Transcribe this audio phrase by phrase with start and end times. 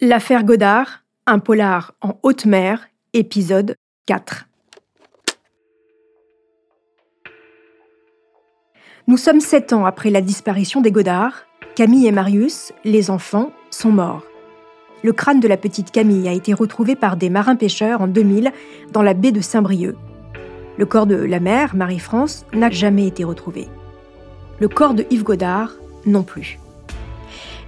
[0.00, 3.74] L'affaire Godard, un polar en haute mer, épisode
[4.06, 4.46] 4.
[9.08, 11.46] Nous sommes sept ans après la disparition des Godards.
[11.74, 14.22] Camille et Marius, les enfants, sont morts.
[15.02, 18.52] Le crâne de la petite Camille a été retrouvé par des marins-pêcheurs en 2000
[18.92, 19.96] dans la baie de Saint-Brieuc.
[20.76, 23.66] Le corps de la mère, Marie-France, n'a jamais été retrouvé.
[24.60, 25.72] Le corps de Yves Godard
[26.06, 26.60] non plus.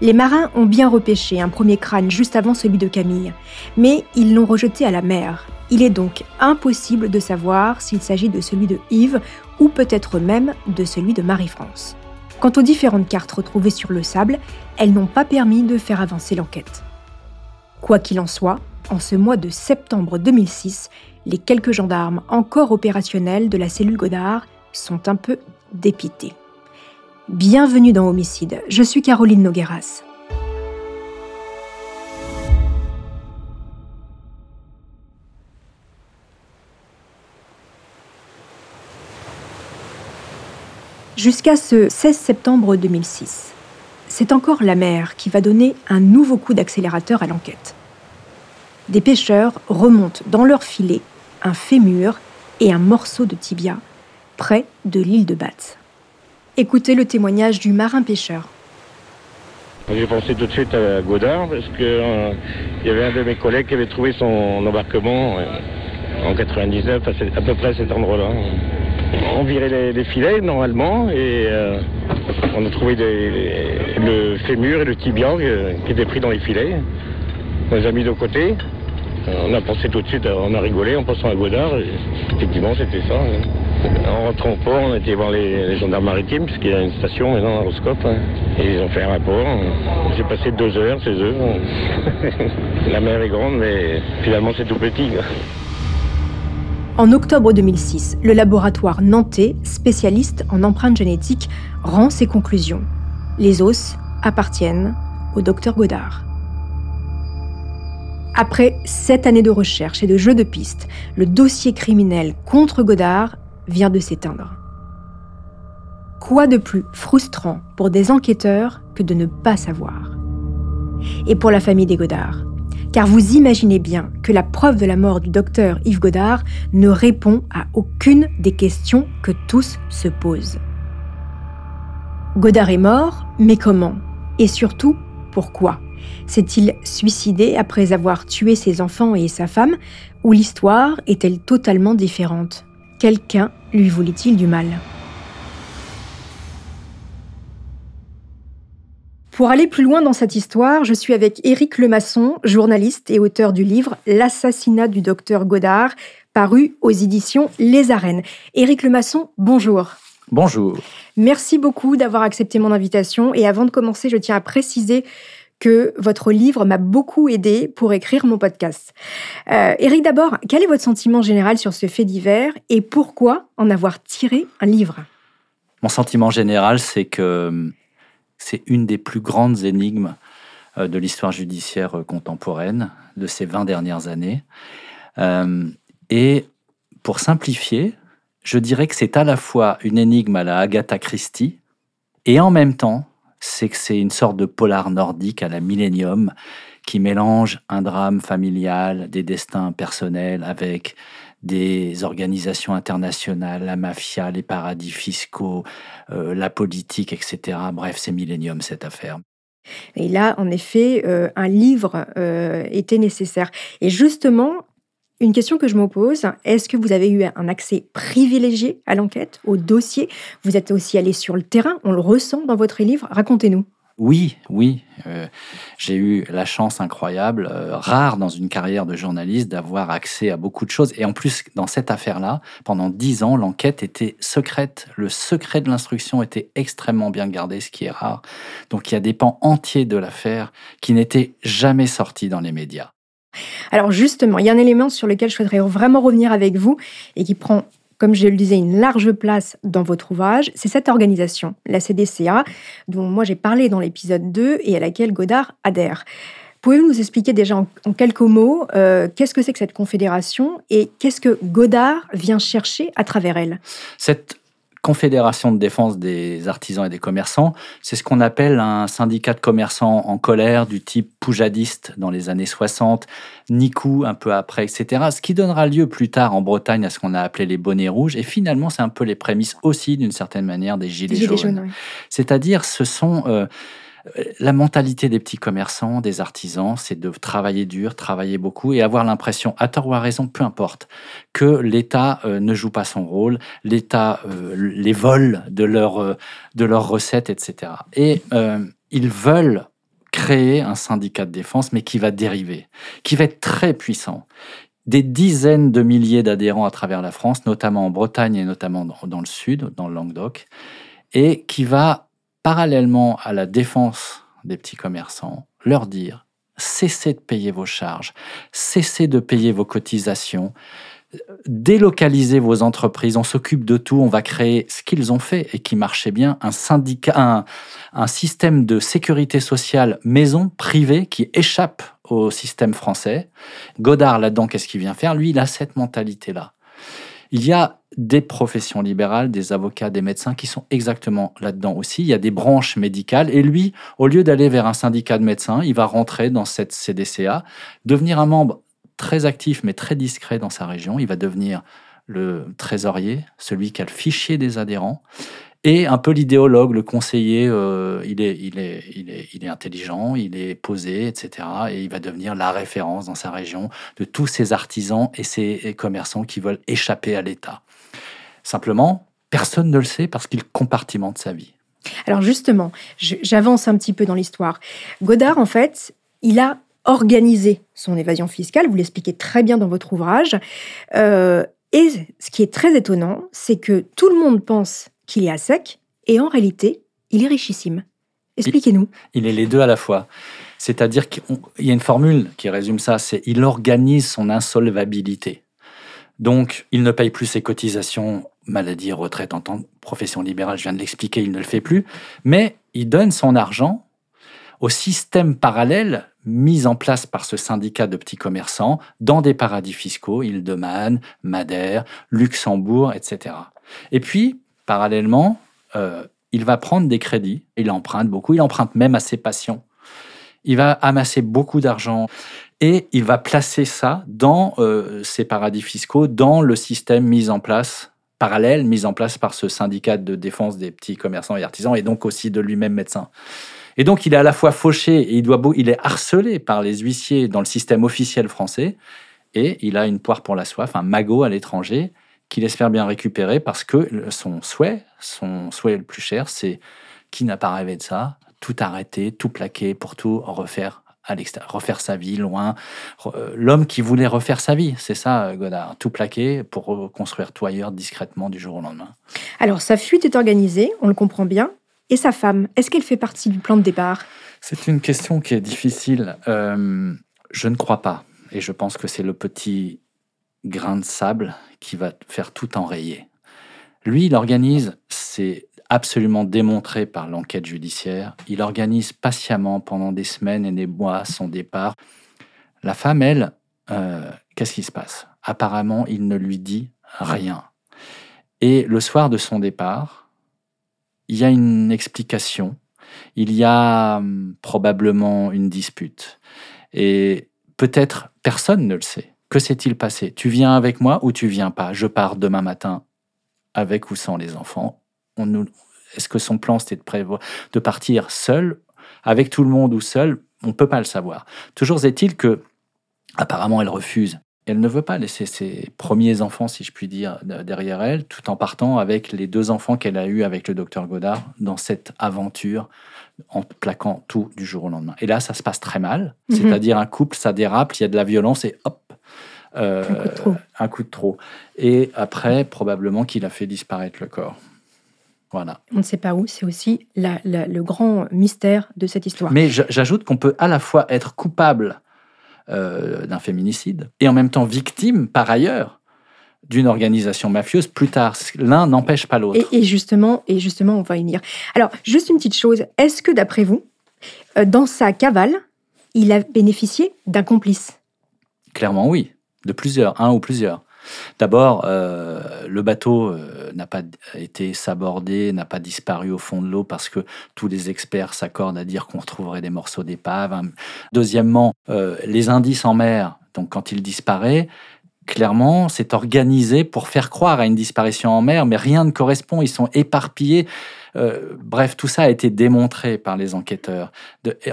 [0.03, 3.35] Les marins ont bien repêché un premier crâne juste avant celui de Camille,
[3.77, 5.47] mais ils l'ont rejeté à la mer.
[5.71, 9.21] Il est donc impossible de savoir s'il s'agit de celui de Yves
[9.59, 11.97] ou peut-être même de celui de Marie-France.
[12.41, 14.39] Quant aux différentes cartes retrouvées sur le sable,
[14.79, 16.83] elles n'ont pas permis de faire avancer l'enquête.
[17.83, 18.59] Quoi qu'il en soit,
[18.89, 20.89] en ce mois de septembre 2006,
[21.27, 25.39] les quelques gendarmes encore opérationnels de la cellule Godard sont un peu
[25.75, 26.33] dépités.
[27.33, 30.03] Bienvenue dans Homicide, je suis Caroline Nogueras.
[41.17, 43.53] Jusqu'à ce 16 septembre 2006,
[44.09, 47.77] c'est encore la mer qui va donner un nouveau coup d'accélérateur à l'enquête.
[48.89, 51.01] Des pêcheurs remontent dans leur filet
[51.45, 52.19] un fémur
[52.59, 53.77] et un morceau de tibia
[54.37, 55.77] près de l'île de Batz.
[56.61, 58.47] Écoutez le témoignage du marin-pêcheur.
[59.91, 62.33] J'ai pensé tout de suite à Godard parce qu'il euh,
[62.85, 64.27] y avait un de mes collègues qui avait trouvé son
[64.67, 68.29] embarquement euh, en 99 à, peu près à cet endroit-là.
[69.39, 71.81] On virait les, filets normalement et euh,
[72.55, 75.31] on a trouvé le fémur et le tibia
[75.87, 76.77] qui étaient pris dans les filets.
[77.73, 78.55] On les a mis de côté.
[79.47, 81.73] On a pensé tout de suite, on a rigolé en pensant à Godard.
[82.37, 83.15] effectivement, c'était ça.
[83.15, 83.49] Hein.
[84.07, 87.33] En rentrant au port, on été voir les, gendarmes maritimes, puisqu'il y a une station
[87.33, 88.05] maintenant à Roscope.
[88.05, 88.17] Hein.
[88.59, 89.47] Et ils ont fait un rapport.
[90.17, 91.35] J'ai passé deux heures chez eux.
[92.93, 95.11] La mer est grande, mais finalement c'est tout petit.
[96.99, 101.49] En octobre 2006, le laboratoire nantais, spécialiste en empreintes génétiques,
[101.83, 102.83] rend ses conclusions.
[103.39, 104.95] Les os appartiennent
[105.35, 106.25] au docteur Godard.
[108.37, 113.37] Après sept années de recherche et de jeux de pistes, le dossier criminel contre Godard
[113.71, 114.57] vient de s'éteindre.
[116.21, 120.17] Quoi de plus frustrant pour des enquêteurs que de ne pas savoir?
[121.27, 122.45] Et pour la famille des Godard
[122.93, 126.43] car vous imaginez bien que la preuve de la mort du docteur Yves Godard
[126.73, 130.59] ne répond à aucune des questions que tous se posent.
[132.37, 133.95] Godard est mort, mais comment?
[134.39, 134.97] Et surtout,
[135.33, 135.81] pourquoi?
[136.27, 139.77] S'est-il suicidé après avoir tué ses enfants et sa femme
[140.25, 142.65] Ou l'histoire est-elle totalement différente?
[143.01, 144.67] Quelqu'un lui voulait-il du mal?
[149.31, 153.55] Pour aller plus loin dans cette histoire, je suis avec Éric Lemasson, journaliste et auteur
[153.55, 155.95] du livre L'assassinat du docteur Godard,
[156.35, 158.21] paru aux éditions Les Arènes.
[158.53, 159.93] Éric Lemasson, bonjour.
[160.31, 160.77] Bonjour.
[161.17, 163.33] Merci beaucoup d'avoir accepté mon invitation.
[163.33, 165.07] Et avant de commencer, je tiens à préciser
[165.61, 168.95] que votre livre m'a beaucoup aidé pour écrire mon podcast.
[169.51, 173.71] Euh, Eric, d'abord, quel est votre sentiment général sur ce fait divers et pourquoi en
[173.71, 174.97] avoir tiré un livre?
[175.83, 177.73] Mon sentiment général, c'est que
[178.39, 180.15] c'est une des plus grandes énigmes
[180.79, 184.43] euh, de l'histoire judiciaire euh, contemporaine de ces 20 dernières années.
[186.09, 186.47] et
[187.03, 187.95] pour simplifier,
[188.43, 191.59] je dirais que c'est à la fois une énigme à la Agatha Christie
[192.25, 193.10] et en même temps
[193.41, 196.33] c'est que c'est une sorte de polar nordique à la millénium
[196.87, 200.95] qui mélange un drame familial, des destins personnels avec
[201.43, 205.65] des organisations internationales, la mafia, les paradis fiscaux,
[206.11, 207.59] euh, la politique, etc.
[207.73, 209.19] Bref, c'est millénium cette affaire.
[209.97, 213.51] Et là, en effet, euh, un livre euh, était nécessaire.
[213.81, 214.67] Et justement,
[215.21, 218.95] une question que je me pose, est-ce que vous avez eu un accès privilégié à
[218.95, 220.09] l'enquête, au dossier?
[220.45, 223.07] Vous êtes aussi allé sur le terrain, on le ressent dans votre livre.
[223.11, 223.67] Racontez-nous.
[223.99, 224.83] Oui, oui.
[225.07, 225.27] Euh,
[225.77, 230.39] j'ai eu la chance incroyable, euh, rare dans une carrière de journaliste, d'avoir accès à
[230.39, 230.95] beaucoup de choses.
[230.97, 234.87] Et en plus, dans cette affaire-là, pendant dix ans, l'enquête était secrète.
[234.97, 238.23] Le secret de l'instruction était extrêmement bien gardé, ce qui est rare.
[238.71, 240.51] Donc il y a des pans entiers de l'affaire
[240.81, 242.93] qui n'étaient jamais sortis dans les médias.
[243.71, 246.77] Alors justement, il y a un élément sur lequel je souhaiterais vraiment revenir avec vous
[247.17, 247.65] et qui prend,
[247.99, 252.45] comme je le disais, une large place dans votre ouvrage, c'est cette organisation, la CDCA,
[252.89, 256.05] dont moi j'ai parlé dans l'épisode 2 et à laquelle Godard adhère.
[256.63, 260.91] Pouvez-vous nous expliquer déjà en, quelques mots euh, qu'est-ce que c'est que cette confédération et
[260.99, 263.61] qu'est-ce que Godard vient chercher à travers elle?
[264.83, 269.41] Confédération de défense des artisans et des commerçants, c'est ce qu'on appelle un syndicat de
[269.41, 273.07] commerçants en colère du type poujadiste dans les années 60,
[273.51, 275.09] Nikou un peu après, etc.
[275.11, 277.89] Ce qui donnera lieu plus tard en Bretagne à ce qu'on a appelé les bonnets
[277.89, 278.17] rouges.
[278.17, 281.71] Et finalement, c'est un peu les prémices aussi, d'une certaine manière, des gilets, jaunes.
[282.09, 283.25] C'est-à-dire, ce sont...
[283.27, 283.47] Euh,
[284.39, 289.05] la mentalité des petits commerçants, des artisans, c'est de travailler dur, travailler beaucoup et avoir
[289.05, 290.89] l'impression, à tort ou à raison, peu importe,
[291.33, 296.17] que l'État euh, ne joue pas son rôle, l'État euh, les vole de, leur, euh,
[296.55, 297.73] de leurs recettes, etc.
[297.95, 298.23] Et
[298.91, 299.67] ils veulent
[300.13, 302.67] créer un syndicat de défense, mais qui va dériver,
[303.05, 304.27] qui va être très puissant.
[304.87, 309.21] Des dizaines de milliers d'adhérents à travers la France, notamment en Bretagne et notamment dans
[309.21, 310.47] le sud, dans le Languedoc,
[311.13, 312.10] et qui va
[312.43, 316.27] parallèlement à la défense des petits commerçants, leur dire
[316.57, 318.13] cessez de payer vos charges,
[318.53, 320.53] cessez de payer vos cotisations,
[321.47, 325.59] délocalisez vos entreprises, on s'occupe de tout, on va créer ce qu'ils ont fait et
[325.59, 327.45] qui marchait bien, un syndicat,
[327.93, 333.31] un, système de sécurité sociale maison privée qui échappe au système français.
[333.81, 335.15] Godard là-dedans, qu'est-ce qu'il vient faire?
[335.15, 336.53] Lui, il a cette mentalité-là.
[337.33, 342.03] Il y a des professions libérales, des avocats, des médecins qui sont exactement là-dedans aussi.
[342.03, 343.31] Il y a des branches médicales.
[343.31, 346.73] Et lui, au lieu d'aller vers un syndicat de médecins, il va rentrer dans cette
[346.73, 347.45] CDCA,
[347.85, 348.63] devenir un membre
[348.97, 350.99] très actif mais très discret dans sa région.
[350.99, 351.63] Il va devenir
[352.07, 355.03] le trésorier, celui qui a le fichier des adhérents
[355.63, 359.49] et un peu l'idéologue, le conseiller, euh, il, est, il, est, il, est, il est
[359.49, 361.47] intelligent, il est posé, etc.
[361.71, 365.75] Et il va devenir la référence dans sa région de tous ces artisans et ces
[365.77, 367.61] commerçants qui veulent échapper à l'État.
[368.43, 371.53] Simplement, personne ne le sait parce qu'il compartimente sa vie.
[372.07, 374.61] Alors justement, j'avance un petit peu dans l'histoire.
[375.03, 379.93] Godard, en fait, il a organisé son évasion fiscale, vous l'expliquez très bien dans votre
[379.93, 380.39] ouvrage.
[380.95, 385.31] Euh, et ce qui est très étonnant, c'est que tout le monde pense qu'il est
[385.31, 387.85] à sec, et en réalité, il est richissime.
[388.37, 388.89] Expliquez-nous.
[389.13, 390.07] Il est les deux à la fois.
[390.57, 391.23] C'est-à-dire qu'il
[391.59, 395.43] y a une formule qui résume ça, c'est il organise son insolvabilité.
[396.19, 400.63] Donc, il ne paye plus ses cotisations maladie, retraite en tant que profession libérale, je
[400.65, 401.85] viens de l'expliquer, il ne le fait plus,
[402.25, 403.87] mais il donne son argent
[404.61, 409.73] au système parallèle mis en place par ce syndicat de petits commerçants dans des paradis
[409.73, 413.37] fiscaux, Île-de-Man, Madère, Luxembourg, etc.
[413.93, 414.41] Et puis,
[414.71, 415.41] parallèlement,
[415.75, 419.65] euh, il va prendre des crédits, il emprunte beaucoup, il emprunte même à ses patients.
[420.45, 422.07] Il va amasser beaucoup d'argent
[422.61, 427.41] et il va placer ça dans euh, ces paradis fiscaux, dans le système mis en
[427.41, 427.91] place,
[428.21, 431.83] parallèle, mis en place par ce syndicat de défense des petits commerçants et artisans, et
[431.83, 433.09] donc aussi de lui-même médecin.
[433.77, 436.63] Et donc il est à la fois fauché et il, doit, il est harcelé par
[436.63, 438.77] les huissiers dans le système officiel français,
[439.35, 441.93] et il a une poire pour la soif, un magot à l'étranger,
[442.31, 446.61] qu'il espère bien récupérer parce que son souhait, son souhait le plus cher, c'est
[447.11, 451.51] qui n'a pas rêvé de ça, tout arrêter, tout plaquer pour tout refaire à l'extérieur,
[451.51, 452.55] refaire sa vie loin.
[453.07, 457.47] Euh, l'homme qui voulait refaire sa vie, c'est ça, Godard, tout plaquer pour reconstruire tout
[457.47, 458.95] ailleurs discrètement du jour au lendemain.
[459.41, 461.51] Alors, sa fuite est organisée, on le comprend bien.
[461.89, 464.05] Et sa femme, est-ce qu'elle fait partie du plan de départ?
[464.41, 466.17] C'est une question qui est difficile.
[466.29, 466.95] Euh,
[467.33, 468.05] je ne crois pas.
[468.31, 469.81] Et je pense que c'est le petit
[470.45, 473.09] grain de sable qui va faire tout enrayer.
[473.85, 480.45] Lui, il organise, c'est absolument démontré par l'enquête judiciaire, il organise patiemment pendant des semaines
[480.45, 481.75] et des mois son départ.
[482.63, 483.33] La femme, elle,
[483.71, 485.07] euh, qu'est-ce qui se passe?
[485.23, 487.45] Apparemment, il ne lui dit rien.
[488.41, 490.11] Et le soir de son départ,
[491.09, 492.57] il y a une explication,
[493.17, 496.21] il y a hum, probablement une dispute.
[496.73, 499.15] Et peut-être personne ne le sait.
[499.31, 500.13] Que s'est-il passé?
[500.13, 501.73] Tu viens avec moi ou tu viens pas?
[501.73, 502.83] Je pars demain matin
[503.55, 504.83] avec ou sans les enfants.
[505.97, 507.19] Est-ce que son plan c'était de,
[507.53, 508.61] de partir seul,
[509.03, 510.23] avec tout le monde ou seul?
[510.43, 511.27] On ne peut pas le savoir.
[511.55, 512.43] Toujours est-il que,
[513.17, 514.19] apparemment, elle refuse.
[514.47, 518.31] Elle ne veut pas laisser ses premiers enfants, si je puis dire, derrière elle, tout
[518.31, 521.93] en partant avec les deux enfants qu'elle a eus avec le docteur Godard dans cette
[521.99, 522.69] aventure
[523.29, 524.97] en plaquant tout du jour au lendemain.
[525.01, 526.17] Et là, ça se passe très mal.
[526.31, 526.37] Mhm.
[526.37, 528.90] C'est-à-dire un couple, ça dérape, il y a de la violence et hop,
[529.57, 529.85] euh,
[530.59, 531.17] un, coup de trop.
[531.57, 534.37] Et après, probablement qu'il a fait disparaître le corps.
[535.33, 535.61] Voilà.
[535.73, 539.33] On ne sait pas où, c'est aussi le grand mystère de cette histoire.
[539.33, 541.81] Mais j'ajoute qu'on peut à la fois être coupable
[542.49, 545.81] euh, d'un féminicide et en même temps victime, par ailleurs,
[546.49, 548.17] d'une organisation mafieuse plus tard.
[548.37, 549.47] L'un n'empêche pas l'autre.
[549.53, 551.21] Et, justement, et justement, on va y venir.
[551.55, 552.65] Alors, juste une petite chose.
[552.77, 553.65] Est-ce que, d'après vous,
[554.37, 555.35] euh, dans sa cavale,
[555.95, 557.79] il a bénéficié d'un complice?
[558.53, 559.13] Clairement, oui
[559.45, 560.63] de plusieurs, un ou plusieurs.
[561.19, 563.83] D'abord, euh, le bateau euh, n'a pas
[564.15, 567.05] été sabordé, n'a pas disparu au fond de l'eau parce que
[567.35, 570.43] tous les experts s'accordent à dire qu'on retrouverait des morceaux d'épave.
[570.93, 574.49] Deuxièmement, euh, les indices en mer, donc quand il disparaît,
[575.07, 579.43] clairement, c'est organisé pour faire croire à une disparition en mer, mais rien ne correspond,
[579.43, 580.47] ils sont éparpillés.
[581.43, 583.93] bref, tout ça a été démontré par les enquêteurs.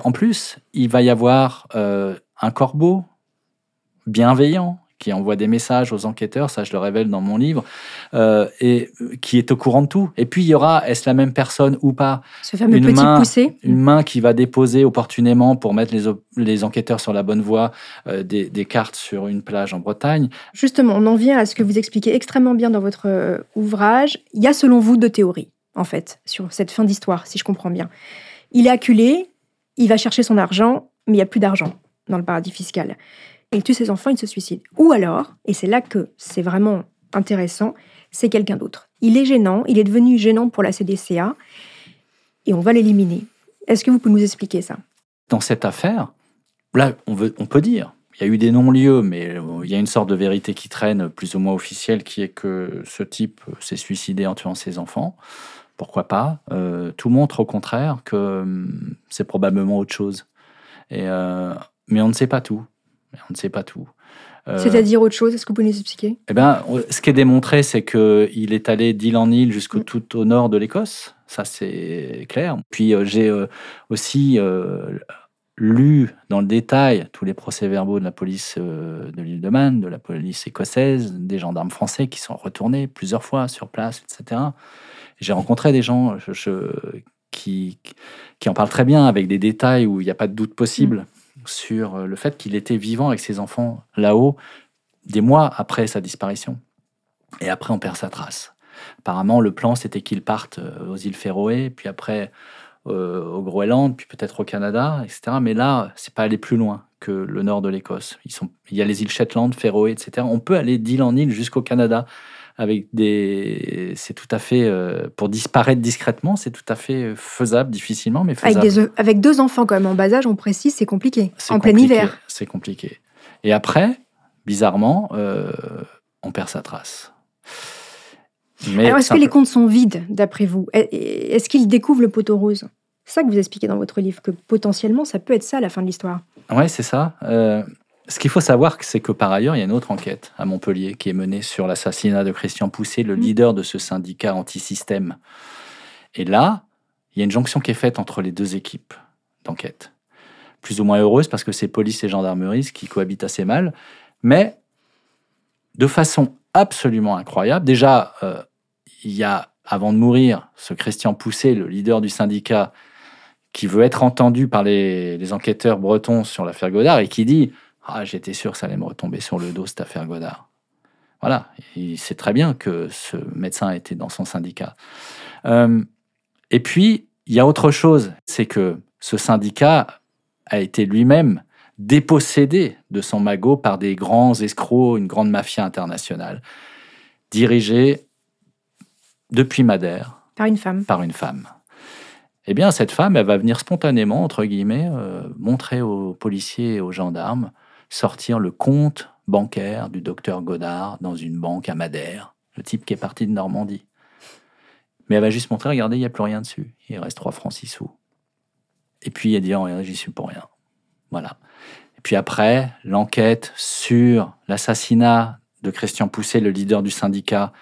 [0.03, 3.05] en plus, il va y avoir un corbeau
[4.07, 7.63] bienveillant qui envoie des messages aux enquêteurs, ça je le révèle dans mon livre,
[8.13, 10.09] euh, et qui est au courant de tout.
[10.17, 12.95] Et puis il y aura, est-ce la même personne ou pas Ce fameux une petit
[12.95, 17.23] main, poussé Une main qui va déposer opportunément pour mettre les, les enquêteurs sur la
[17.23, 17.71] bonne voie
[18.07, 20.29] euh, des, des, cartes sur une plage en Bretagne.
[20.53, 24.19] Justement, on en vient à ce que vous expliquez extrêmement bien dans votre euh, ouvrage.
[24.33, 27.43] Il y a selon vous deux théories, en fait, sur cette fin d'histoire, si je
[27.43, 27.89] comprends bien.
[28.51, 29.29] Il est acculé,
[29.77, 31.73] il va chercher son argent, mais il n'y a plus d'argent
[32.09, 32.97] dans le paradis fiscal
[33.53, 34.61] il tue ses enfants, il se suicide.
[34.77, 37.73] Ou alors, et c'est là que c'est vraiment intéressant,
[38.11, 38.89] c'est quelqu'un d'autre.
[39.01, 41.35] Il est gênant, il est devenu gênant pour la CDCA,
[42.45, 43.25] et on va l'éliminer.
[43.67, 44.77] Est-ce que vous pouvez nous expliquer ça?
[45.29, 46.13] Dans cette affaire,
[46.73, 49.87] là, on, peut dire, il y a eu des non-lieux, mais il y a une
[49.87, 53.75] sorte de vérité qui traîne, plus ou moins officielle, qui est que ce type s'est
[53.75, 55.17] suicidé en tuant ses enfants.
[55.75, 56.39] Pourquoi pas?
[56.51, 60.25] Euh, Tout montre au contraire que hum, c'est probablement autre chose.
[60.93, 61.53] Euh,
[61.87, 62.65] mais on ne sait pas tout
[63.13, 63.89] on ne sait pas tout.
[64.47, 66.17] Euh, C'est-à-dire autre chose Est-ce que vous pouvez nous expliquer?
[66.29, 69.83] Eh ben, ce qui est démontré, c'est qu'il est allé d'île en île jusqu'au mm.
[69.83, 71.15] tout au nord de l'Écosse.
[71.27, 72.57] Ça, c'est clair.
[72.69, 73.47] Puis euh, j'ai euh,
[73.89, 74.39] aussi
[75.59, 79.87] lu dans le détail tous les procès-verbaux de la police de l'île de Man, de
[79.87, 84.41] la police écossaise, des gendarmes français qui sont retournés plusieurs fois sur place, etc.
[85.19, 86.15] J'ai rencontré des gens
[87.31, 87.79] qui,
[88.39, 90.53] qui en parlent très bien avec des détails où il n'y a pas de doute
[90.53, 90.97] possible.
[90.97, 91.16] Mm
[91.49, 94.35] sur euh, le fait qu'il était vivant avec ses enfants là-haut
[95.05, 96.59] des mois après sa disparition.
[97.41, 98.53] Et après, on perd sa trace.
[98.99, 102.31] Apparemment, le plan, c'était qu'il parte euh, aux îles Féroé, puis après
[102.87, 105.37] euh, au Groenland, puis peut-être au Canada, etc.
[105.41, 108.17] Mais là, c'est pas aller plus loin que le nord de l'Écosse.
[108.71, 110.25] Il y a les îles Shetland, Féroé, etc.
[110.29, 112.05] On peut aller d'île en île jusqu'au Canada
[112.57, 113.93] avec des.
[113.95, 114.63] C'est tout à fait.
[114.63, 118.59] Euh, pour disparaître discrètement, c'est tout à fait faisable, difficilement, mais faisable.
[118.59, 121.31] Avec, des, avec deux enfants, quand même, en bas âge, on précise, c'est compliqué.
[121.49, 122.17] En plein hiver.
[122.27, 122.99] C'est compliqué.
[123.43, 123.99] Et après,
[124.45, 125.51] bizarrement, euh,
[126.23, 127.13] on perd sa trace.
[128.67, 130.67] Mais Alors, est-ce que les comptes sont vides, d'après vous?
[130.73, 132.67] Est-ce qu'il découvre le poteau rose?
[133.05, 135.69] C'est ça que vous expliquez dans votre livre, que potentiellement, ça peut être ça, la
[135.69, 136.21] fin de l'histoire.
[136.49, 137.13] Oui, c'est ça.
[137.23, 137.63] Euh,
[138.07, 140.45] ce qu'il faut savoir, c'est que par ailleurs, il y a une autre enquête à
[140.45, 143.19] Montpellier qui est menée sur l'assassinat de Christian Poussé, le mmh.
[143.19, 145.17] leader de ce syndicat anti-système.
[146.15, 146.63] Et là,
[147.13, 148.93] il y a une jonction qui est faite entre les deux équipes
[149.43, 149.91] d'enquête.
[150.61, 153.73] Plus ou moins heureuse parce que c'est police et gendarmerie qui cohabitent assez mal,
[154.23, 154.57] mais
[155.75, 157.65] de façon absolument incroyable.
[157.65, 158.41] Déjà, euh,
[159.03, 162.71] il y a, avant de mourir, ce Christian Poussé, le leader du syndicat,
[163.51, 167.51] qui veut être entendu par les, les enquêteurs bretons sur l'affaire Godard et qui dit
[167.87, 170.49] ah, j'étais sûr que ça allait me retomber sur le dos, cette affaire Godard.
[171.21, 174.75] Voilà, il sait très bien que ce médecin était dans son syndicat.
[175.45, 175.83] Euh,
[176.51, 180.01] et puis, il y a autre chose, c'est que ce syndicat
[180.45, 181.43] a été lui-même
[181.79, 186.41] dépossédé de son magot par des grands escrocs, une grande mafia internationale,
[187.31, 188.07] dirigée
[189.31, 190.19] depuis Madère.
[190.35, 190.85] Par une femme.
[190.85, 191.47] Par une femme
[192.47, 196.81] eh bien, cette femme, elle va venir spontanément, entre guillemets, euh, montrer aux policiers et
[196.81, 197.51] aux gendarmes
[197.89, 202.93] sortir le compte bancaire du docteur Godard dans une banque à Madère, le type qui
[202.93, 203.85] est parti de Normandie.
[205.09, 206.75] Mais elle va juste montrer, regardez, il n'y a plus rien dessus.
[206.89, 207.91] Il reste 3 francs 6 sous.
[209.01, 210.43] Et puis elle dit, oh, j'y suis pour rien.
[211.11, 211.37] Voilà.
[211.97, 217.53] Et puis après, l'enquête sur l'assassinat de Christian Pousset, le leader du syndicat,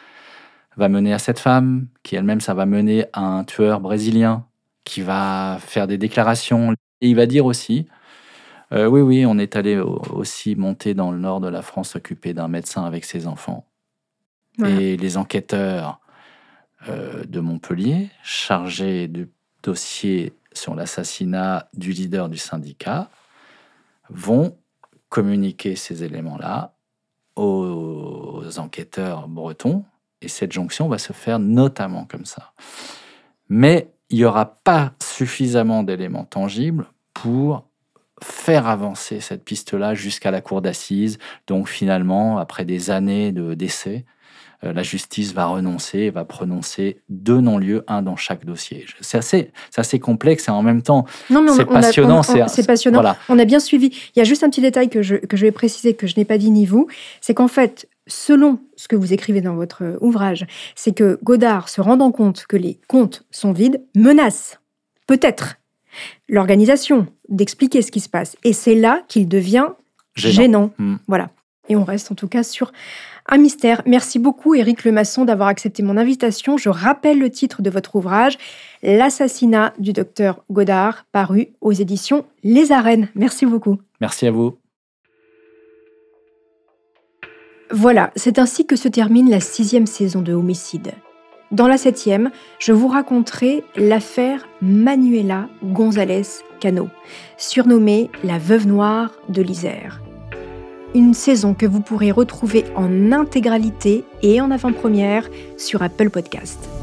[0.76, 4.46] va mener à cette femme, qui elle-même, ça va mener à un tueur brésilien
[4.84, 6.74] qui va faire des déclarations.
[7.02, 7.88] Et il va dire aussi,
[8.72, 12.34] euh, oui, oui, on est allé aussi monter dans le nord de la France s'occuper
[12.34, 13.66] d'un médecin avec ses enfants.
[14.66, 16.00] Et les enquêteurs
[16.88, 19.30] euh, de Montpellier, chargés du
[19.64, 23.10] dossier sur l'assassinat du leader du syndicat,
[24.10, 24.58] vont
[25.10, 26.74] communiquer ces éléments-là
[27.36, 29.84] aux enquêteurs bretons.
[30.22, 32.54] Et cette jonction va se faire notamment comme ça.
[33.50, 37.68] Mais il n'y aura pas suffisamment d'éléments tangibles pour
[38.24, 41.18] faire avancer cette piste-là jusqu'à la cour d'assises.
[41.48, 44.06] Donc finalement, après des années de décès,
[44.64, 48.86] euh, la justice va renoncer et va prononcer deux non-lieux, un dans chaque dossier.
[49.02, 52.24] C'est assez, assez complexe et en même temps, c'est passionnant.
[52.24, 53.16] C'est passionnant.
[53.30, 53.88] On a bien suivi.
[54.16, 56.16] Il y a juste un petit détail que je, que je vais préciser, que je
[56.18, 56.88] n'ai pas dit ni vous,
[57.22, 60.46] c'est qu'en fait, selon ce que vous écrivez dans votre ouvrage,
[60.76, 64.60] c'est que Godard, se rendant compte que les comptes sont vides, menace,
[65.08, 65.58] peut-être,
[66.28, 68.36] l'organisation d'expliquer ce qui se passe.
[68.44, 69.68] Et c'est là qu'il devient
[70.16, 70.72] gênant.
[70.78, 70.96] Hmm.
[71.08, 71.30] Voilà.
[71.68, 72.72] Et on reste en tout cas sur
[73.28, 73.82] un mystère.
[73.86, 76.58] Merci beaucoup, Éric Lemasson, d'avoir accepté mon invitation.
[76.58, 78.38] Je rappelle le titre de votre ouvrage,
[78.84, 83.10] L'assassinat du docteur Godard, paru aux éditions Les Arènes.
[83.16, 83.80] Merci beaucoup.
[84.00, 84.58] Merci à vous.
[87.72, 90.92] Voilà, c'est ainsi que se termine la sixième saison de Homicide.
[91.56, 96.24] Dans la septième, je vous raconterai l'affaire Manuela González
[96.60, 96.90] Cano,
[97.38, 100.02] surnommée la veuve noire de l'Isère.
[100.94, 106.75] Une saison que vous pourrez retrouver en intégralité et en avant-première sur Apple Podcast.